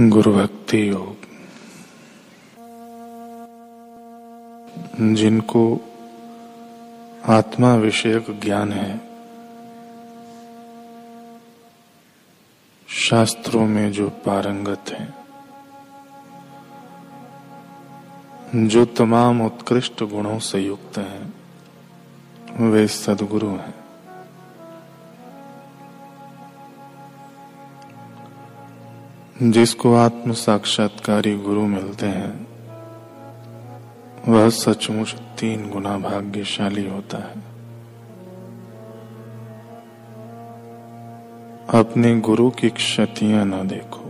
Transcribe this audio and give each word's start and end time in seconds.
गुरु 0.00 0.32
भक्ति 0.32 0.90
योग। 0.90 1.16
जिनको 5.14 5.80
आत्मा 7.24 7.74
विषयक 7.74 8.40
ज्ञान 8.44 8.72
है, 8.72 9.00
शास्त्रों 12.88 13.66
में 13.66 13.92
जो 13.92 14.08
पारंगत 14.08 14.84
हैं, 14.88 15.14
जो 18.68 18.84
तमाम 18.84 19.46
उत्कृष्ट 19.46 20.02
गुणों 20.02 20.38
से 20.38 20.60
युक्त 20.60 20.98
हैं, 20.98 21.34
वे 22.70 22.88
सदगुरु 22.88 23.48
हैं। 23.48 23.85
जिसको 29.42 29.94
आत्म 29.94 30.32
साक्षात्कारी 30.32 31.36
गुरु 31.36 31.62
मिलते 31.62 32.06
हैं, 32.06 32.46
वह 34.28 34.48
सचमुच 34.48 35.12
तीन 35.12 35.70
गुना 35.70 35.98
भाग्यशाली 35.98 36.88
होता 36.88 37.18
है। 37.18 37.34
अपने 41.80 42.20
गुरु 42.20 42.50
की 42.50 42.70
क्षतियाँ 42.70 43.44
ना 43.44 43.62
देखो, 43.62 44.04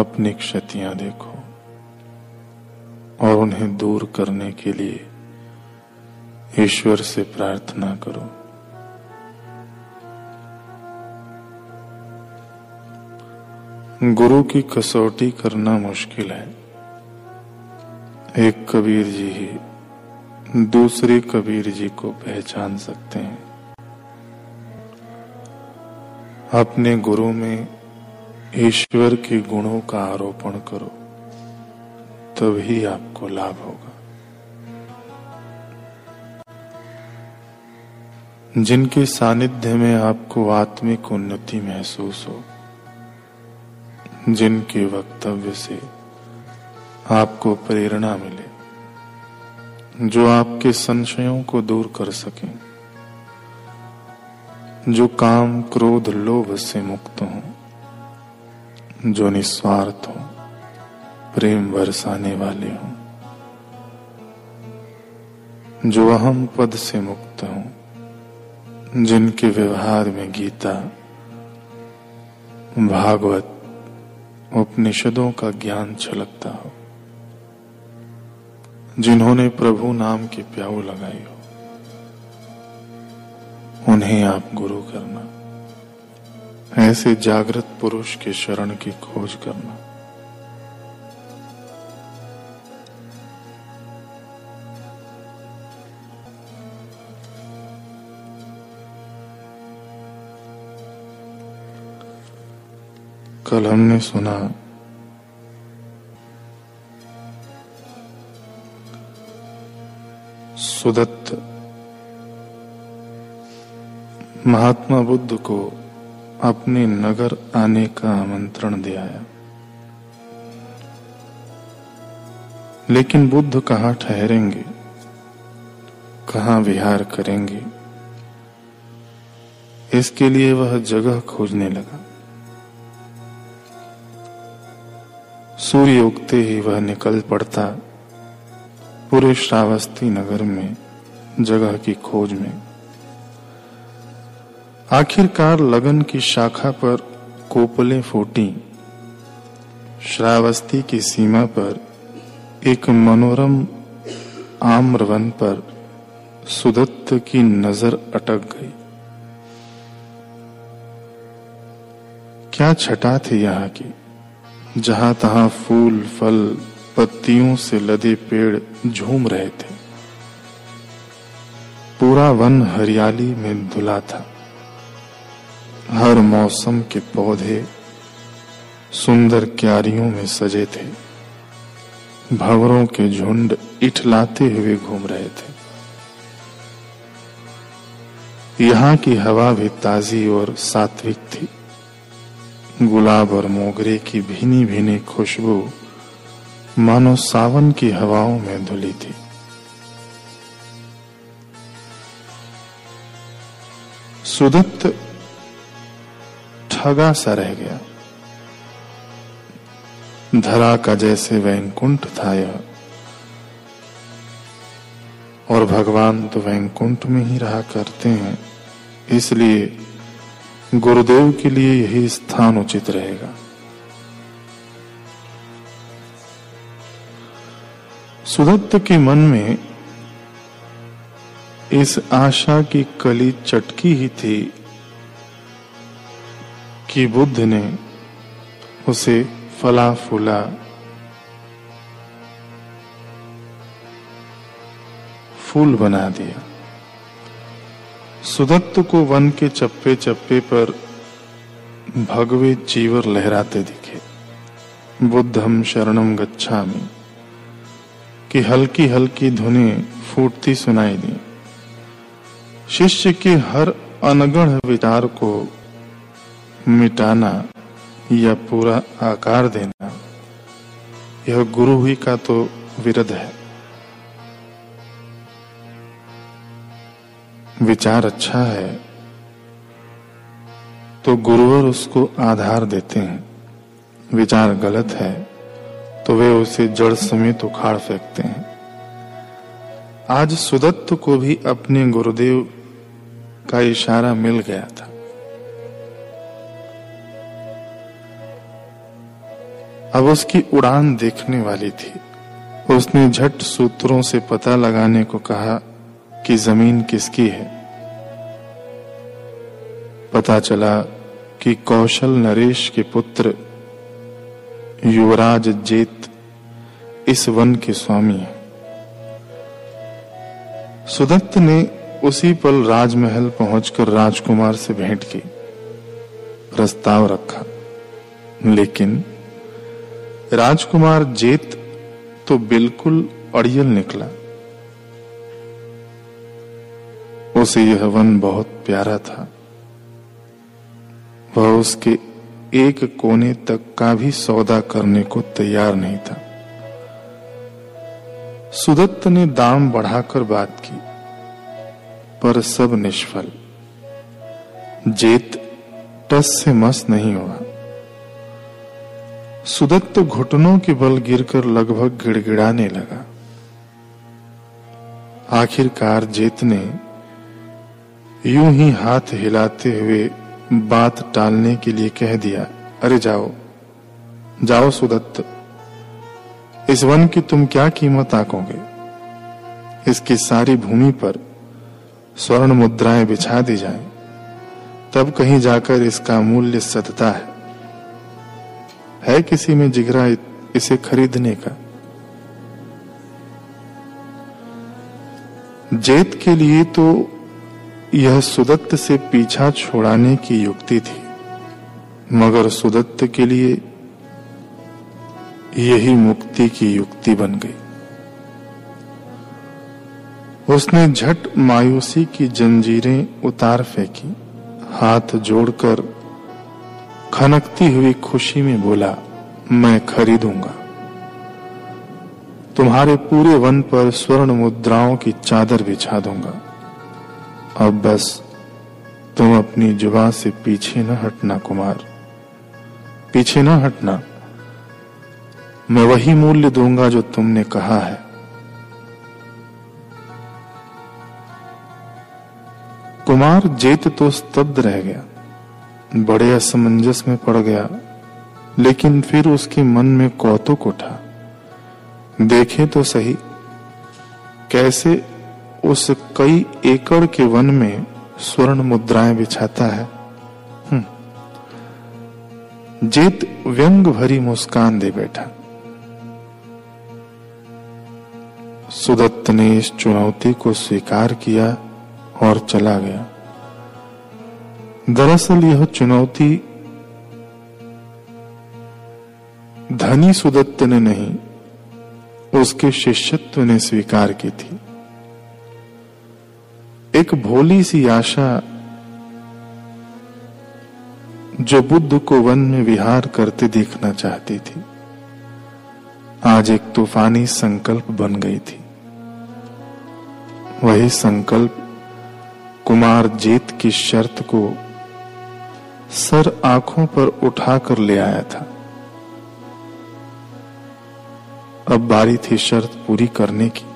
अपनी 0.00 0.32
क्षतियाँ 0.32 0.94
देखो, 0.94 1.34
और 3.20 3.34
उन्हें 3.36 3.76
दूर 3.76 4.12
करने 4.14 4.52
के 4.52 4.72
लिए 4.72 5.06
ईश्वर 6.58 6.96
से 6.96 7.22
प्रार्थना 7.22 7.96
करो। 7.96 8.37
गुरु 14.02 14.42
की 14.42 14.62
कसौटी 14.62 15.30
करना 15.30 15.78
मुश्किल 15.78 16.32
है। 16.32 16.50
एक 18.38 18.66
कबीर 18.70 19.06
जी 19.06 19.28
ही 19.28 19.50
दूसरे 20.64 21.20
कबीर 21.20 21.70
जी 21.70 21.88
को 21.88 22.10
पहचान 22.10 22.78
सकते 22.78 23.18
हैं। 23.18 23.38
अपने 26.54 26.98
गुरु 26.98 27.32
में 27.32 27.68
ईश्वर 28.54 29.14
के 29.14 29.40
गुणों 29.40 29.80
का 29.80 30.04
आरोपण 30.04 30.50
करो, 30.50 30.92
तभी 32.38 32.84
आपको 32.84 33.28
लाभ 33.28 33.54
होगा। 33.54 33.92
जिनके 38.62 39.06
सानिध्य 39.06 39.74
में 39.74 39.94
आपको 39.94 40.50
आत्मिक 40.50 41.12
उन्नति 41.12 41.60
महसूस 41.60 42.26
हो 42.28 42.44
जिनके 44.28 44.86
वक्तव्य 44.86 45.52
से 45.52 45.82
आपको 47.10 47.54
प्रेरणा 47.54 48.16
मिले, 48.16 48.48
जो 50.08 50.28
आपके 50.28 50.72
संशयों 50.72 51.42
को 51.42 51.62
दूर 51.62 51.92
कर 51.96 52.10
सकें, 52.10 52.58
जो 54.88 55.08
काम 55.08 55.62
क्रोध 55.62 56.08
लोभ 56.08 56.56
से 56.56 56.82
मुक्त 56.82 57.22
हो, 57.22 57.42
जो 59.06 59.30
निस्वार्थ 59.30 60.08
हो, 60.08 60.14
प्रेम 61.34 61.72
बरसाने 61.72 62.34
वाले 62.36 62.68
हों, 62.68 62.92
जो 65.86 66.08
अहम 66.08 66.46
पद 66.46 66.74
से 66.74 67.00
मुक्त 67.00 67.42
हो, 67.42 67.64
जिनके 69.04 69.46
व्यवहार 69.46 70.10
में 70.10 70.32
गीता 70.32 70.72
भागवत 72.78 73.57
उपनिषदों 74.56 75.32
का 75.32 75.50
ज्ञान 75.50 75.94
छलकता 75.94 76.50
हो, 76.50 76.70
जिन्होंने 78.98 79.48
प्रभु 79.48 79.92
नाम 79.92 80.26
की 80.26 80.42
प्याऊ 80.42 80.82
लगाई 80.82 81.24
हो, 81.24 81.36
उन्हें 83.92 84.22
आप 84.24 84.54
गुरु 84.54 84.82
करना, 84.82 85.24
ऐसे 86.82 87.14
जागृत 87.14 87.66
पुरुष 87.80 88.16
के 88.16 88.32
शरण 88.32 88.70
की 88.70 88.90
खोज 88.90 89.34
करना। 89.34 89.87
कल 103.50 103.66
हमने 103.66 104.00
सुना। 104.00 104.54
सुदत्त 110.56 111.42
महात्मा 114.46 115.00
बुद्ध 115.00 115.36
को 115.36 115.72
अपने 116.42 116.86
नगर 116.86 117.36
आने 117.56 117.86
का 117.86 118.22
आमंत्रण 118.22 118.82
दिया 118.82 119.02
है 119.02 119.26
लेकिन 122.90 123.28
बुद्ध 123.28 123.60
कहाँ 123.60 123.94
ठहरेंगे? 123.94 124.64
कहाँ 126.32 126.60
विहार 126.60 127.02
करेंगे? 127.02 127.62
इसके 129.98 130.30
लिए 130.30 130.52
वह 130.52 130.78
जगह 130.78 131.20
खोजने 131.20 131.68
लगा। 131.68 132.07
सूर्य 135.70 136.00
उगते 136.00 136.36
ही 136.36 136.60
वह 136.60 136.80
निकल 136.80 137.20
पड़ता 137.20 137.64
पूरे 139.10 139.34
श्रावस्ती 139.34 140.10
नगर 140.10 140.42
में, 140.42 140.76
जगह 141.40 141.76
की 141.76 141.94
खोज 141.94 142.32
में। 142.32 142.62
आखिरकार 144.92 145.60
लगन 145.60 146.02
की 146.02 146.20
शाखा 146.20 146.70
पर 146.70 146.96
कोपले 147.50 148.00
फूटी। 148.02 148.64
श्रावस्ती 150.06 150.82
की 150.82 151.00
सीमा 151.00 151.44
पर 151.44 151.80
एक 152.66 152.90
मनोरम 152.90 153.66
आम्रवन 154.62 155.30
पर 155.30 155.62
सुदत्त 156.48 157.14
की 157.14 157.42
नज़र 157.42 157.94
अटक 158.14 158.56
गई। 158.56 158.72
क्या 162.52 162.74
छटा 162.74 163.18
थी 163.18 163.42
यहाँ 163.42 163.68
की? 163.68 163.94
जहाँ 164.76 165.14
तहां 165.14 165.48
फूल, 165.48 166.00
फल, 166.00 166.58
पत्तियों 166.96 167.56
से 167.56 167.80
लदे 167.80 168.14
पेड़ 168.14 168.58
झूम 168.88 169.28
रहे 169.28 169.48
थे। 169.48 169.78
पूरा 172.00 172.30
वन 172.30 172.62
हरियाली 172.62 173.34
में 173.34 173.68
धुला 173.68 174.00
था। 174.00 174.26
हर 175.90 176.14
मौसम 176.14 176.80
के 176.80 176.98
पौधे 176.98 177.64
सुंदर 178.92 179.44
क्यारियों 179.44 180.04
में 180.04 180.26
सजे 180.26 180.66
थे। 180.66 181.08
भंवरों 182.36 182.86
के 182.86 183.18
झुंड 183.18 183.56
इठलाते 183.82 184.44
हुए 184.44 184.76
घूम 184.76 185.06
रहे 185.06 185.28
थे। 185.28 185.58
यहाँ 188.64 188.96
की 188.96 189.14
हवा 189.14 189.52
भी 189.52 189.68
ताजी 189.68 190.28
और 190.28 190.54
सात्विक 190.54 191.16
थी। 191.16 191.48
गुलाब 192.82 193.32
और 193.32 193.46
मोगरे 193.46 193.98
की 193.98 194.20
भीनी 194.20 194.64
भीनी 194.64 194.98
खुशबू 194.98 195.70
मानो 196.78 197.16
सावन 197.16 197.72
की 197.72 197.90
हवाओं 197.90 198.38
में 198.38 198.64
धुली 198.64 198.92
थी। 198.92 199.14
सुदत्त 204.24 204.94
ठगा 206.70 207.12
सा 207.12 207.34
रह 207.34 207.54
गया। 207.54 207.80
धरा 210.40 210.76
का 210.76 210.94
जैसे 210.94 211.38
वैंकुंठ 211.38 212.06
था 212.06 212.34
यह। 212.34 212.60
और 215.50 215.64
भगवान 215.64 216.28
तो 216.28 216.40
वैकुंठ 216.40 217.06
में 217.06 217.24
ही 217.24 217.38
रहा 217.38 217.60
करते 217.60 218.08
हैं, 218.08 218.38
इसलिए 219.10 219.78
गुरुदेव 220.74 221.32
के 221.42 221.50
लिए 221.50 221.82
यही 221.82 222.08
स्थान 222.08 222.58
उचित 222.58 222.90
रहेगा। 222.90 223.34
सुदत्त 228.24 228.78
के 228.86 228.98
मन 228.98 229.18
में 229.18 229.58
इस 231.72 231.98
आशा 232.12 232.62
की 232.62 232.86
कली 233.00 233.32
चटकी 233.32 233.94
ही 233.94 234.08
थी 234.08 234.52
कि 236.90 237.06
बुद्ध 237.06 237.40
ने 237.40 237.78
उसे 238.88 239.24
फला 239.62 239.94
फूला 239.94 240.42
फूल 245.38 245.76
बना 245.76 246.08
दिया। 246.08 246.57
सुदत्त 248.28 248.78
को 248.80 248.98
वन 249.04 249.30
के 249.30 249.48
चप्पे 249.48 249.94
चप्पे 249.96 250.38
पर 250.40 250.72
भगवे 252.10 252.54
चीवर 252.54 253.04
लहराते 253.06 253.62
दिखे। 253.62 255.06
बुद्धम 255.06 255.62
शरणम 255.62 256.14
गच्छा 256.16 256.62
कि 258.32 258.40
हल्की 258.40 258.86
हल्की 258.86 259.30
धुने 259.30 259.70
फूटती 260.06 260.54
सुनाई 260.54 260.96
दी। 260.96 261.16
शिष्य 262.68 263.12
के 263.12 263.34
हर 263.46 263.68
अनगढ़ 264.04 264.58
विचार 264.66 265.06
को 265.06 265.30
मिटाना 266.68 267.32
या 268.12 268.34
पूरा 268.34 268.82
आकार 269.02 269.48
देना, 269.48 269.92
यह 271.28 271.42
गुरु 271.52 271.82
ही 271.84 271.94
का 271.94 272.16
तो 272.18 272.48
विरध 272.80 273.12
है। 273.12 273.37
विचार 277.62 278.04
अच्छा 278.06 278.38
है 278.38 278.68
तो 281.04 281.16
गुरुवर 281.16 281.64
उसको 281.64 282.04
आधार 282.18 282.64
देते 282.64 283.00
हैं। 283.00 283.24
विचार 284.14 284.54
गलत 284.54 284.92
है 284.92 285.12
तो 286.06 286.14
वे 286.14 286.28
उसे 286.32 286.66
जड़ 286.68 286.92
समेत 286.94 287.44
उखाड़ 287.44 287.76
फेंकते 287.76 288.22
हैं। 288.22 288.44
आज 290.10 290.34
सुदत्त 290.34 290.94
को 290.94 291.16
भी 291.18 291.38
अपने 291.46 291.86
गुरुदेव 291.86 292.48
का 293.50 293.60
इशारा 293.60 294.14
मिल 294.14 294.38
गया 294.40 294.66
था। 294.72 294.86
अब 299.94 300.04
उसकी 300.04 300.40
उड़ान 300.52 300.94
देखने 300.96 301.40
वाली 301.40 301.70
थी। 301.70 301.92
उसने 302.74 303.08
झट 303.10 303.42
सूत्रों 303.42 304.00
से 304.02 304.18
पता 304.20 304.56
लगाने 304.56 305.04
को 305.04 305.18
कहा 305.18 305.60
कि 306.28 306.36
ज़मीन 306.36 306.82
किसकी 306.82 307.28
है? 307.28 307.44
पता 310.12 310.40
चला 310.40 310.80
कि 311.40 311.54
कौशल 311.54 312.10
नरेश 312.10 312.72
के 312.74 312.82
पुत्र 312.82 313.34
युवराज 314.86 315.48
जेत 315.48 316.06
इस 317.08 317.28
वन 317.28 317.54
के 317.54 317.72
स्वामी 317.72 318.16
हैं। 318.16 318.34
सुदत्त 320.86 321.38
ने 321.38 321.70
उसी 322.04 322.32
पल 322.32 322.64
राजमहल 322.64 323.28
पहुंचकर 323.28 323.88
राजकुमार 323.88 324.56
से 324.56 324.74
भेंट 324.74 325.04
की। 325.04 325.18
प्रस्ताव 326.56 327.06
रखा। 327.06 327.46
लेकिन 328.50 329.04
राजकुमार 330.32 331.04
जेत 331.04 331.62
तो 332.28 332.38
बिल्कुल 332.38 333.08
अड़ियल 333.34 333.66
निकला। 333.66 334.06
उसे 337.48 337.64
यह 337.64 337.84
वन 337.84 338.20
बहुत 338.20 338.46
प्यारा 338.46 338.98
था। 338.98 339.28
वह 341.36 341.60
उसके 341.60 341.90
एक 342.54 342.98
कोने 343.00 343.34
तक 343.34 343.60
का 343.78 343.94
भी 343.94 344.10
सौदा 344.10 344.60
करने 344.60 345.02
को 345.02 345.20
तैयार 345.20 345.74
नहीं 345.74 345.98
था। 345.98 346.16
सुदत्त 348.52 349.06
ने 349.06 349.26
दाम 349.26 349.70
बढ़ाकर 349.70 350.22
बात 350.22 350.60
की, 350.60 350.76
पर 352.20 352.40
सब 352.40 352.74
निष्फल। 352.74 353.32
जेत 354.88 355.52
टस 356.10 356.42
से 356.44 356.52
मस 356.52 356.86
नहीं 356.90 357.14
हुआ। 357.14 357.38
सुदत्त 359.44 359.98
घुटनों 359.98 360.58
के 360.58 360.74
बल 360.74 360.98
गिरकर 360.98 361.44
लगभग 361.44 361.88
गिड़गिड़ाने 362.04 362.68
लगा। 362.68 363.04
आखिरकार 365.42 366.04
जेत 366.04 366.42
ने 366.42 366.87
यूँ 368.26 368.52
ही 368.52 368.70
हाथ 368.70 369.00
हिलाते 369.12 369.80
हुए 369.80 370.10
बात 370.52 371.14
टालने 371.14 371.56
के 371.56 371.72
लिए 371.72 371.88
कह 371.88 372.16
दिया 372.16 372.46
अरे 372.82 372.98
जाओ 372.98 373.30
जाओ 374.44 374.70
सुदत्त 374.70 375.24
इस 376.70 376.84
वन 376.84 377.06
की 377.06 377.20
तुम 377.20 377.46
क्या 377.46 377.68
कीमत 377.68 378.14
आकोगे? 378.14 378.60
इसकी 379.90 380.16
सारी 380.16 380.56
भूमि 380.56 380.90
पर 380.92 381.14
स्वर्ण 382.16 382.52
मुद्राएँ 382.52 383.06
बिछा 383.06 383.40
दी 383.40 383.56
जाएँ, 383.56 383.92
तब 384.94 385.10
कहीं 385.10 385.40
जाकर 385.40 385.82
इसका 385.82 386.20
मूल्य 386.20 386.60
सतता 386.60 387.10
है। 387.10 387.28
है 389.04 389.22
किसी 389.22 389.54
में 389.54 389.70
जिगरा 389.70 390.06
इसे 390.56 390.76
खरीदने 390.76 391.34
का? 391.34 391.56
जेत 395.74 396.20
के 396.22 396.34
लिए 396.34 396.64
तो 396.64 397.10
यह 397.94 398.20
सुदत्त 398.20 398.74
से 398.74 398.96
पीछा 398.96 399.50
छोड़ाने 399.50 400.16
की 400.16 400.42
युक्ति 400.42 400.80
थी। 400.80 401.02
मगर 402.16 402.48
सुदत्त 402.48 403.06
के 403.06 403.26
लिए 403.26 403.62
यही 405.58 405.94
मुक्ति 405.94 406.48
की 406.48 406.72
युक्ति 406.74 407.14
बन 407.14 407.34
गई। 407.34 407.54
उसने 410.54 410.88
झट 410.88 411.38
मायूसी 411.38 412.04
की 412.04 412.28
जंजीरें 412.28 413.06
उतार 413.24 413.62
फेंकी। 413.62 414.16
हाथ 414.70 415.16
जोड़कर 415.16 415.94
खनकती 417.14 417.74
हुई 417.74 417.92
खुशी 417.92 418.42
में 418.42 418.62
बोला, 418.62 418.96
मैं 419.52 419.86
खरीदूँगा। 419.86 420.54
तुम्हारे 422.56 422.96
पूरे 422.96 423.34
वन 423.34 423.62
पर 423.62 423.90
स्वर्ण 423.90 424.32
मुद्राओं 424.32 424.96
की 424.96 425.12
चादर 425.12 425.62
बिछा 425.62 426.00
दूँगा। 426.00 426.47
अब 427.58 427.82
बस 427.82 428.22
तुम 429.16 429.38
अपनी 429.38 429.72
जुबा 429.74 430.10
से 430.10 430.30
पीछे 430.30 430.82
न 430.82 430.90
हटना, 430.90 431.38
कुमार। 431.38 431.78
पीछे 433.12 433.42
न 433.42 433.48
हटना। 433.48 434.02
मैं 435.70 435.82
वही 435.82 436.14
मूल्य 436.14 436.50
दूँगा 436.50 436.88
जो 436.88 437.02
तुमने 437.02 437.44
कहा 437.44 437.78
है। 437.78 437.98
कुमार 443.06 443.48
जेत 443.48 443.88
तो 443.88 444.10
स्तब्ध 444.10 444.60
रह 444.60 444.80
गया, 444.82 445.04
बड़े 445.96 446.32
असमंजस 446.32 447.04
में 447.08 447.16
पड़ 447.16 447.36
गया, 447.36 447.68
लेकिन 448.58 449.00
फिर 449.02 449.28
उसके 449.28 449.62
मन 449.62 449.86
में 449.86 450.10
कौतुक 450.10 450.66
उठा। 450.66 450.98
देखे 452.20 452.66
तो 452.66 452.82
सही, 452.82 453.14
कैसे 454.50 455.17
उस 455.64 455.90
कई 455.90 456.46
एकड़ 456.66 457.06
के 457.06 457.24
वन 457.24 457.46
में 457.46 457.86
स्वर्ण 458.18 458.62
मुद्राएँ 458.62 459.16
बिछाता 459.16 459.64
है। 459.64 459.88
हम्म। 460.70 460.84
जीत 462.88 463.44
व्यंग 463.46 463.86
भरी 463.86 464.20
मुस्कान 464.20 464.78
दे 464.78 464.90
बैठा। 464.90 465.22
सुदत्त 468.70 469.30
ने 469.30 469.58
इस 469.58 469.72
चुनौती 469.72 470.32
को 470.32 470.52
स्वीकार 470.52 471.14
किया 471.14 471.56
और 472.22 472.38
चला 472.38 472.78
गया। 472.78 473.06
दरअसल 474.90 475.44
यह 475.44 475.64
चुनौती 475.64 476.44
धनी 479.72 480.12
सुदत्त 480.12 480.62
ने 480.62 480.80
नहीं, 480.80 481.16
उसके 482.40 482.72
शिष्यत्व 482.72 483.42
ने 483.42 483.58
स्वीकार 483.58 484.12
की 484.12 484.30
थी। 484.30 484.60
एक 486.98 487.14
भोली 487.14 487.64
सी 487.64 487.88
आशा 487.88 488.42
जो 491.40 491.62
बुद्ध 491.62 491.98
को 491.98 492.20
वन 492.20 492.38
में 492.38 492.62
विहार 492.62 493.06
करते 493.06 493.48
देखना 493.48 493.92
चाहती 493.92 494.38
थी। 494.38 494.64
आज 496.24 496.50
एक 496.50 496.60
तूफानी 496.60 497.26
संकल्प 497.26 497.90
बन 497.90 498.16
गई 498.16 498.38
थी। 498.38 498.60
वही 500.64 500.88
संकल्प 500.88 501.80
कुमार 502.64 503.06
जीत 503.06 503.50
की 503.50 503.70
शर्त 503.70 504.22
को 504.22 504.54
सर 505.90 506.40
आँखों 506.44 506.86
पर 506.86 507.06
उठाकर 507.06 507.78
ले 507.78 507.98
आया 507.98 508.22
था। 508.22 508.46
अब 511.74 511.88
बारी 511.88 512.16
थी 512.16 512.38
शर्त 512.38 512.84
पूरी 512.86 513.06
करने 513.06 513.48
की। 513.48 513.67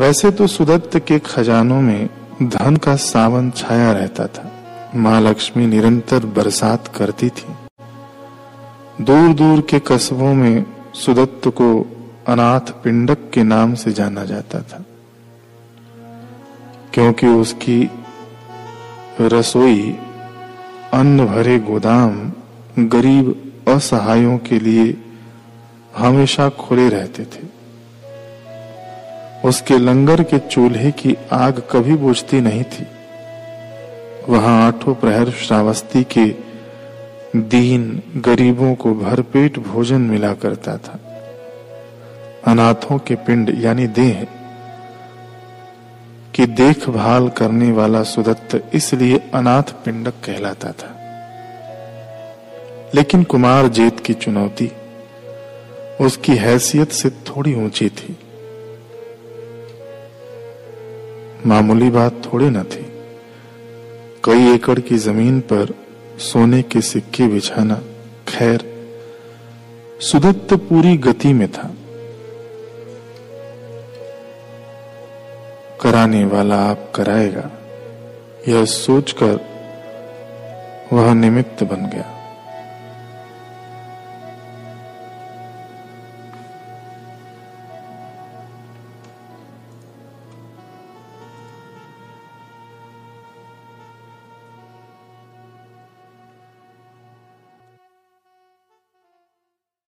वैसे 0.00 0.30
तो 0.30 0.46
सुदत्त 0.46 0.98
के 0.98 1.18
खजानों 1.18 1.80
में 1.80 2.10
धन 2.42 2.76
का 2.76 2.96
सावन 2.96 3.50
छाया 3.50 3.92
रहता 3.92 4.26
था। 4.26 4.52
माँ 4.96 5.20
लक्ष्मी 5.20 5.66
निरंतर 5.66 6.26
बरसात 6.26 6.88
करती 6.88 7.28
थी। 7.28 7.52
दूर 9.04 9.34
दूर 9.34 9.60
के 9.60 9.78
कस्बों 9.78 10.34
में 10.34 10.66
सुदत्त 10.94 11.48
को 11.48 11.86
अनाथ 12.28 12.60
पिंडक 12.60 13.18
के 13.34 13.42
नाम 13.42 13.74
से 13.74 13.92
जाना 13.92 14.24
जाता 14.24 14.58
था। 14.58 14.84
क्योंकि 16.94 17.26
उसकी 17.26 17.90
रसोई, 19.20 19.98
अन्न 20.92 21.26
भरे 21.26 21.58
गोदाम, 21.58 22.32
गरीब 22.78 23.52
असहायों 23.68 24.38
के 24.38 24.58
लिए 24.58 24.96
हमेशा 25.96 26.48
खुले 26.48 26.88
रहते 26.88 27.24
थे। 27.24 27.59
उसके 29.44 29.78
लंगर 29.78 30.22
के 30.22 30.38
चूल्हे 30.38 30.90
की 30.90 31.16
आग 31.32 31.62
कभी 31.70 31.94
बुझती 31.96 32.40
नहीं 32.40 32.64
थी। 32.64 32.86
वहाँ 34.28 34.66
आठों 34.66 34.94
प्रहर 34.94 35.30
श्रावस्ती 35.30 36.02
के 36.04 36.26
दीन 37.36 38.02
गरीबों 38.16 38.74
को 38.74 38.94
भरपेट 38.94 39.58
भोजन 39.58 40.00
मिला 40.00 40.32
करता 40.32 40.76
था। 40.76 40.98
अनाथों 42.46 42.98
के 42.98 43.14
पिंड 43.14 43.64
यानी 43.64 43.86
देह 43.86 44.26
की 46.34 46.46
देखभाल 46.46 47.28
करने 47.28 47.72
वाला 47.72 48.02
सुदत्त 48.02 48.70
इसलिए 48.74 49.30
अनाथ 49.34 49.62
पिंडक 49.62 50.10
कहलाता 50.10 50.72
था। 50.72 50.96
लेकिन 52.94 53.22
कुमार 53.22 53.68
जेत 53.68 54.00
की 54.00 54.14
चुनौती 54.14 54.72
उसकी 56.00 56.36
हैसियत 56.36 56.92
से 56.92 57.10
थोड़ी 57.10 57.54
ऊँची 57.54 57.88
थी। 57.88 58.18
मामूली 61.46 61.90
बात 61.90 62.22
थोड़ी 62.24 62.50
न 62.50 62.62
थी। 62.62 62.86
कई 64.24 64.54
एकड़ 64.54 64.80
की 64.80 64.96
ज़मीन 64.98 65.40
पर 65.40 65.74
सोने 66.18 66.62
के 66.62 66.80
सिक्के 66.80 67.26
बिछाना 67.26 67.74
खैर 68.28 68.64
सुदत्त 70.00 70.54
पूरी 70.54 70.96
गति 70.96 71.32
में 71.32 71.52
था। 71.52 71.74
कराने 75.80 76.24
वाला 76.24 76.56
आप 76.56 76.92
कराएगा, 76.94 77.50
यह 78.48 78.64
सोचकर 78.64 79.40
वह 80.92 81.14
निमित्त 81.14 81.64
बन 81.64 81.86
गया। 81.86 82.19